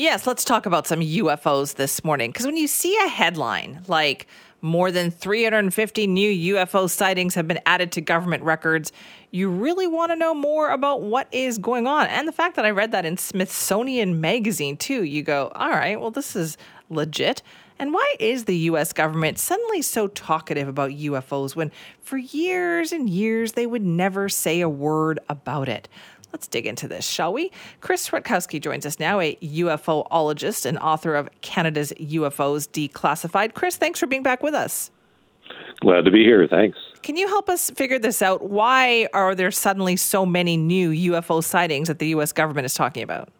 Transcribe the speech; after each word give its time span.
Yes, 0.00 0.28
let's 0.28 0.44
talk 0.44 0.64
about 0.64 0.86
some 0.86 1.00
UFOs 1.00 1.74
this 1.74 2.04
morning. 2.04 2.30
Because 2.30 2.46
when 2.46 2.56
you 2.56 2.68
see 2.68 2.96
a 3.04 3.08
headline 3.08 3.82
like 3.88 4.28
more 4.60 4.92
than 4.92 5.10
350 5.10 6.06
new 6.06 6.54
UFO 6.54 6.88
sightings 6.88 7.34
have 7.34 7.48
been 7.48 7.58
added 7.66 7.90
to 7.90 8.00
government 8.00 8.44
records, 8.44 8.92
you 9.32 9.50
really 9.50 9.88
want 9.88 10.12
to 10.12 10.16
know 10.16 10.34
more 10.34 10.70
about 10.70 11.02
what 11.02 11.26
is 11.32 11.58
going 11.58 11.88
on. 11.88 12.06
And 12.06 12.28
the 12.28 12.32
fact 12.32 12.54
that 12.54 12.64
I 12.64 12.70
read 12.70 12.92
that 12.92 13.04
in 13.04 13.16
Smithsonian 13.16 14.20
Magazine, 14.20 14.76
too, 14.76 15.02
you 15.02 15.24
go, 15.24 15.50
all 15.56 15.70
right, 15.70 16.00
well, 16.00 16.12
this 16.12 16.36
is 16.36 16.56
legit. 16.90 17.42
And 17.80 17.92
why 17.92 18.14
is 18.20 18.44
the 18.44 18.56
US 18.56 18.92
government 18.92 19.36
suddenly 19.40 19.82
so 19.82 20.06
talkative 20.06 20.68
about 20.68 20.92
UFOs 20.92 21.56
when 21.56 21.72
for 22.02 22.18
years 22.18 22.92
and 22.92 23.10
years 23.10 23.52
they 23.52 23.66
would 23.66 23.84
never 23.84 24.28
say 24.28 24.60
a 24.60 24.68
word 24.68 25.18
about 25.28 25.68
it? 25.68 25.88
Let's 26.32 26.46
dig 26.46 26.66
into 26.66 26.86
this, 26.86 27.06
shall 27.06 27.32
we? 27.32 27.50
Chris 27.80 28.10
Rutkowski 28.10 28.60
joins 28.60 28.84
us 28.84 28.98
now, 28.98 29.18
a 29.20 29.36
UFOologist 29.36 30.66
and 30.66 30.78
author 30.78 31.14
of 31.14 31.28
Canada's 31.40 31.92
UFOs 31.98 32.68
Declassified. 32.68 33.54
Chris, 33.54 33.76
thanks 33.76 33.98
for 33.98 34.06
being 34.06 34.22
back 34.22 34.42
with 34.42 34.54
us. 34.54 34.90
Glad 35.80 36.04
to 36.04 36.10
be 36.10 36.24
here. 36.24 36.46
Thanks. 36.48 36.76
Can 37.02 37.16
you 37.16 37.28
help 37.28 37.48
us 37.48 37.70
figure 37.70 37.98
this 37.98 38.20
out? 38.20 38.50
Why 38.50 39.08
are 39.14 39.34
there 39.34 39.50
suddenly 39.50 39.96
so 39.96 40.26
many 40.26 40.56
new 40.56 40.90
UFO 41.12 41.42
sightings 41.42 41.88
that 41.88 41.98
the 41.98 42.08
U.S. 42.08 42.32
government 42.32 42.66
is 42.66 42.74
talking 42.74 43.02
about? 43.02 43.30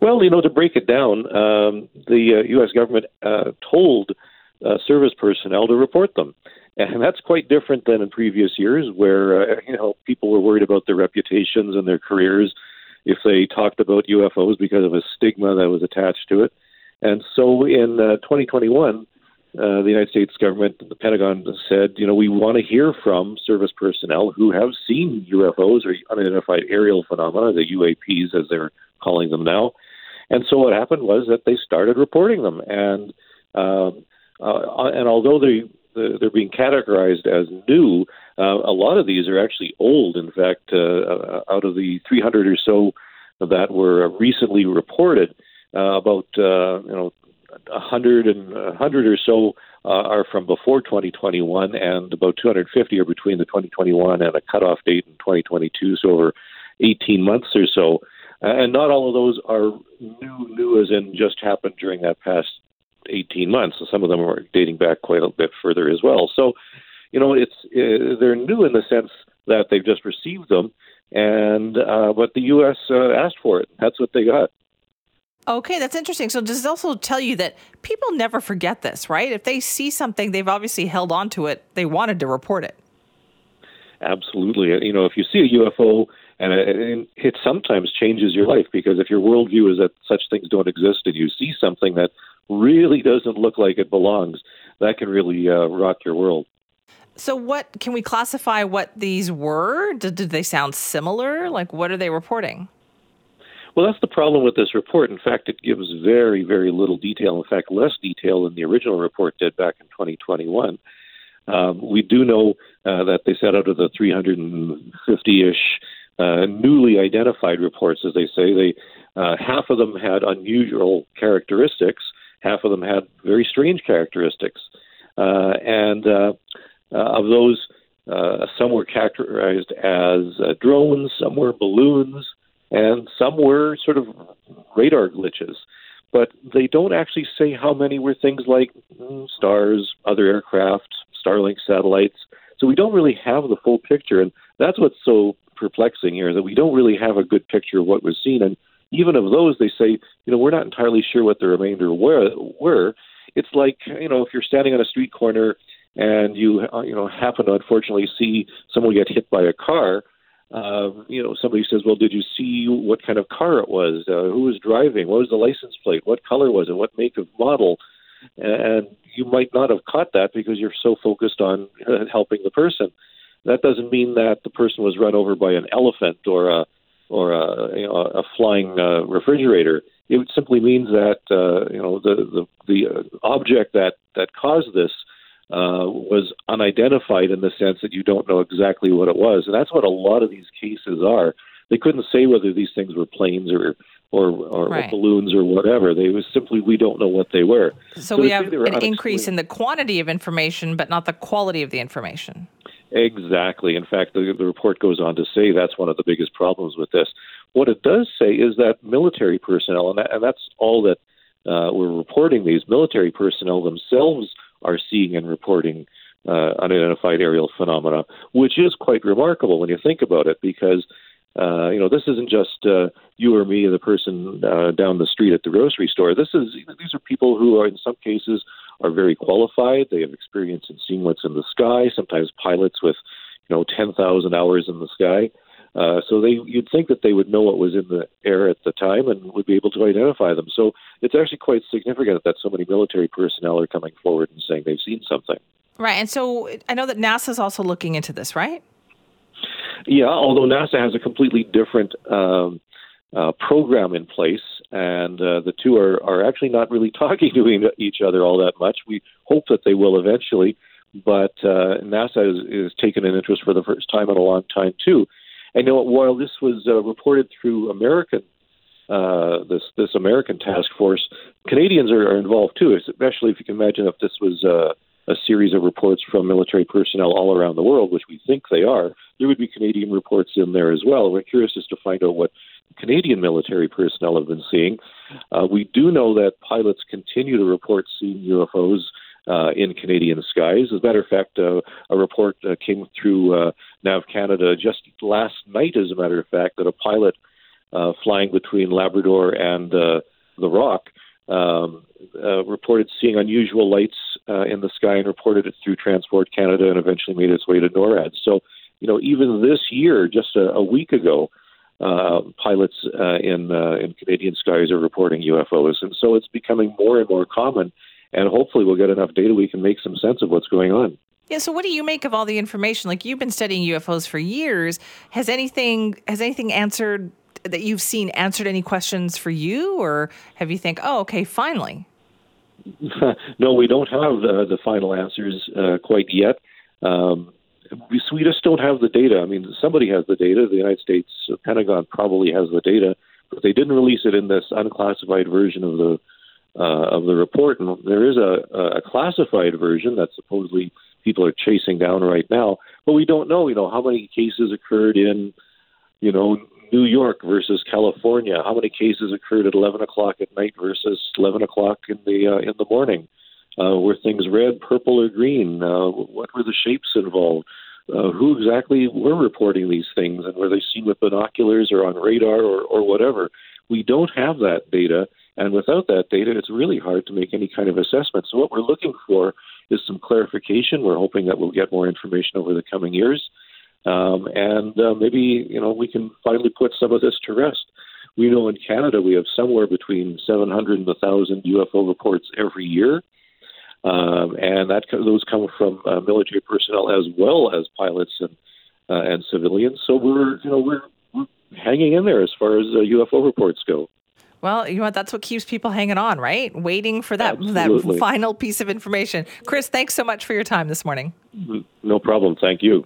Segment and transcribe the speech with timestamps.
[0.00, 2.70] Well, you know, to break it down, um, the uh, U.S.
[2.72, 4.10] government uh, told
[4.64, 6.34] uh, service personnel to report them.
[6.78, 10.62] And that's quite different than in previous years, where uh, you know people were worried
[10.62, 12.54] about their reputations and their careers
[13.04, 16.52] if they talked about UFOs because of a stigma that was attached to it.
[17.02, 19.06] And so, in uh, 2021,
[19.56, 23.36] uh, the United States government, the Pentagon said, you know, we want to hear from
[23.44, 28.70] service personnel who have seen UFOs or unidentified aerial phenomena, the UAPs as they're
[29.02, 29.72] calling them now.
[30.30, 33.14] And so what happened was that they started reporting them, and
[33.54, 34.04] um,
[34.40, 35.62] uh, and although they
[36.20, 38.06] they're being categorized as new.
[38.38, 40.16] Uh, a lot of these are actually old.
[40.16, 42.92] In fact, uh, uh out of the 300 or so
[43.40, 45.34] that were recently reported,
[45.74, 47.12] uh, about uh, you know
[47.68, 49.52] 100 and 100 or so
[49.84, 54.78] uh, are from before 2021, and about 250 are between the 2021 and a cutoff
[54.84, 55.96] date in 2022.
[55.96, 56.32] So over
[56.80, 58.00] 18 months or so.
[58.40, 62.48] And not all of those are new, new as in just happened during that past
[63.08, 63.76] 18 months.
[63.78, 66.30] So some of them are dating back quite a bit further as well.
[66.34, 66.52] So,
[67.12, 69.10] you know, it's uh, they're new in the sense
[69.46, 70.72] that they've just received them,
[71.12, 72.76] and uh, but the U.S.
[72.90, 73.68] Uh, asked for it.
[73.80, 74.50] That's what they got.
[75.46, 76.28] Okay, that's interesting.
[76.28, 79.32] So does this also tell you that people never forget this, right?
[79.32, 81.64] If they see something, they've obviously held on to it.
[81.72, 82.78] They wanted to report it.
[84.02, 84.86] Absolutely.
[84.86, 86.06] You know, if you see a UFO
[86.38, 90.48] and it, it sometimes changes your life because if your worldview is that such things
[90.48, 92.10] don't exist and you see something that
[92.48, 94.40] really doesn't look like it belongs,
[94.80, 96.46] that can really uh, rock your world.
[97.16, 99.92] So, what can we classify what these were?
[99.94, 101.50] Did, did they sound similar?
[101.50, 102.68] Like, what are they reporting?
[103.74, 105.10] Well, that's the problem with this report.
[105.10, 107.36] In fact, it gives very, very little detail.
[107.36, 110.78] In fact, less detail than the original report did back in 2021.
[111.48, 112.54] Um, we do know
[112.84, 115.80] uh, that they said out of the 350 ish
[116.18, 118.74] uh, newly identified reports, as they say, they
[119.16, 122.02] uh, half of them had unusual characteristics,
[122.40, 124.60] half of them had very strange characteristics,
[125.16, 126.32] uh, and uh,
[126.92, 127.66] uh, of those,
[128.10, 132.26] uh, some were characterized as drones, some were balloons,
[132.70, 134.06] and some were sort of
[134.76, 135.54] radar glitches.
[136.12, 140.88] But they don't actually say how many were things like mm, stars, other aircraft,
[141.24, 142.16] Starlink satellites.
[142.58, 146.42] So we don't really have the full picture, and that's what's so perplexing here that
[146.42, 148.42] we don't really have a good picture of what was seen.
[148.42, 148.56] And
[148.90, 152.30] even of those, they say, you know, we're not entirely sure what the remainder were.
[152.60, 152.94] were.
[153.34, 155.56] It's like, you know, if you're standing on a street corner
[155.96, 160.02] and you, uh, you know, happen to unfortunately see someone get hit by a car,
[160.52, 164.04] uh, you know, somebody says, well, did you see what kind of car it was?
[164.08, 165.06] Uh, who was driving?
[165.06, 166.02] What was the license plate?
[166.06, 166.72] What color was it?
[166.72, 167.76] What make of model?
[168.38, 171.68] And you might not have caught that because you're so focused on
[172.10, 172.90] helping the person.
[173.44, 176.66] That doesn't mean that the person was run over by an elephant or a
[177.08, 179.82] or a, you know, a flying uh, refrigerator.
[180.08, 184.92] It simply means that uh, you know the the, the object that that caused this
[185.50, 189.54] uh, was unidentified in the sense that you don't know exactly what it was, and
[189.54, 191.34] that's what a lot of these cases are.
[191.70, 193.74] They couldn't say whether these things were planes or
[194.10, 194.86] or, or, right.
[194.86, 195.94] or balloons or whatever.
[195.94, 197.72] They was simply we don't know what they were.
[197.94, 201.62] So, so we have an increase in the quantity of information, but not the quality
[201.62, 202.48] of the information.
[202.90, 203.76] Exactly.
[203.76, 206.76] In fact, the, the report goes on to say that's one of the biggest problems
[206.76, 207.08] with this.
[207.52, 210.98] What it does say is that military personnel, and, that, and that's all that
[211.50, 214.28] uh, we're reporting, these military personnel themselves
[214.62, 215.86] are seeing and reporting
[216.26, 220.86] uh, unidentified aerial phenomena, which is quite remarkable when you think about it, because
[221.38, 225.06] uh, you know this isn't just uh, you or me, the person uh, down the
[225.06, 226.14] street at the grocery store.
[226.14, 228.44] This is these are people who are in some cases
[228.80, 229.86] are very qualified.
[229.90, 231.90] They have experience in seeing what's in the sky.
[231.94, 232.96] Sometimes pilots with,
[233.48, 235.30] you know, 10,000 hours in the sky.
[235.74, 238.56] Uh, so they, you'd think that they would know what was in the air at
[238.64, 240.46] the time and would be able to identify them.
[240.52, 240.72] So
[241.02, 244.78] it's actually quite significant that so many military personnel are coming forward and saying they've
[244.84, 245.36] seen something.
[245.78, 248.62] Right, and so I know that NASA is also looking into this, right?
[249.86, 252.60] Yeah, although NASA has a completely different um,
[253.14, 257.70] uh, program in place, and uh, the two are, are actually not really talking to
[257.78, 258.78] each other all that much.
[258.86, 260.56] We hope that they will eventually,
[261.04, 264.42] but uh, NASA is, is taken an interest for the first time in a long
[264.54, 265.06] time too.
[265.54, 268.22] And you know, while this was uh, reported through American
[268.88, 271.08] uh, this this American task force,
[271.46, 272.74] Canadians are, are involved too.
[272.74, 274.72] Especially if you can imagine if this was uh,
[275.10, 278.62] a series of reports from military personnel all around the world, which we think they
[278.62, 281.10] are, there would be Canadian reports in there as well.
[281.10, 282.30] We're curious as to find out what
[282.78, 284.78] Canadian military personnel have been seeing.
[285.32, 288.80] Uh, we do know that pilots continue to report seeing UFOs.
[289.26, 290.68] Uh, in Canadian skies.
[290.72, 291.60] As a matter of fact, uh,
[291.90, 293.50] a report uh, came through uh,
[293.84, 297.14] NAV Canada just last night, as a matter of fact, that a pilot
[297.74, 300.00] uh, flying between Labrador and uh,
[300.38, 300.84] the Rock
[301.28, 301.84] um,
[302.22, 303.96] uh, reported seeing unusual lights
[304.28, 307.60] uh, in the sky and reported it through Transport Canada and eventually made its way
[307.60, 308.12] to NORAD.
[308.22, 308.40] So,
[308.80, 311.28] you know, even this year, just a, a week ago,
[311.80, 316.74] uh, pilots uh, in uh, in Canadian skies are reporting UFOs, and so it's becoming
[316.78, 317.72] more and more common.
[318.12, 320.98] And hopefully, we'll get enough data we can make some sense of what's going on.
[321.28, 321.38] Yeah.
[321.38, 322.88] So, what do you make of all the information?
[322.88, 324.80] Like you've been studying UFOs for years.
[325.10, 327.12] Has anything has anything answered
[327.44, 331.86] that you've seen answered any questions for you, or have you think, oh, okay, finally?
[333.38, 336.38] no, we don't have the, the final answers uh, quite yet.
[336.82, 337.32] Um,
[338.12, 339.20] we just don't have the data.
[339.20, 340.46] I mean, somebody has the data.
[340.48, 341.08] The United States
[341.44, 342.96] Pentagon probably has the data,
[343.30, 345.98] but they didn't release it in this unclassified version of the
[346.58, 347.60] uh, of the report.
[347.60, 348.42] And there is a,
[348.78, 350.72] a classified version that supposedly
[351.04, 353.48] people are chasing down right now, but we don't know.
[353.48, 355.32] You know how many cases occurred in
[356.00, 356.38] you know
[356.72, 358.42] New York versus California?
[358.44, 362.38] How many cases occurred at 11 o'clock at night versus 11 o'clock in the uh,
[362.38, 363.08] in the morning?
[363.58, 365.62] Uh, were things red, purple, or green?
[365.62, 367.46] Uh, what were the shapes involved?
[367.90, 371.94] Uh, who exactly were reporting these things, and were they seen with binoculars or on
[371.94, 373.30] radar or, or whatever?
[373.70, 375.08] We don't have that data,
[375.38, 378.26] and without that data, it's really hard to make any kind of assessment.
[378.30, 379.34] So, what we're looking for
[379.70, 380.82] is some clarification.
[380.82, 383.22] We're hoping that we'll get more information over the coming years.
[383.86, 387.72] Um, and uh, maybe you know we can finally put some of this to rest.
[388.16, 393.02] We know in Canada we have somewhere between 700 and 1,000 UFO reports every year,
[393.84, 398.36] um, and that those come from uh, military personnel as well as pilots and
[398.90, 399.80] uh, and civilians.
[399.86, 400.82] So we're you know we're,
[401.12, 401.26] we're
[401.56, 403.88] hanging in there as far as uh, UFO reports go.
[404.40, 404.94] Well, you know what?
[404.94, 406.54] That's what keeps people hanging on, right?
[406.54, 407.94] Waiting for that Absolutely.
[407.94, 409.26] that final piece of information.
[409.46, 411.12] Chris, thanks so much for your time this morning.
[411.82, 412.36] No problem.
[412.40, 412.84] Thank you.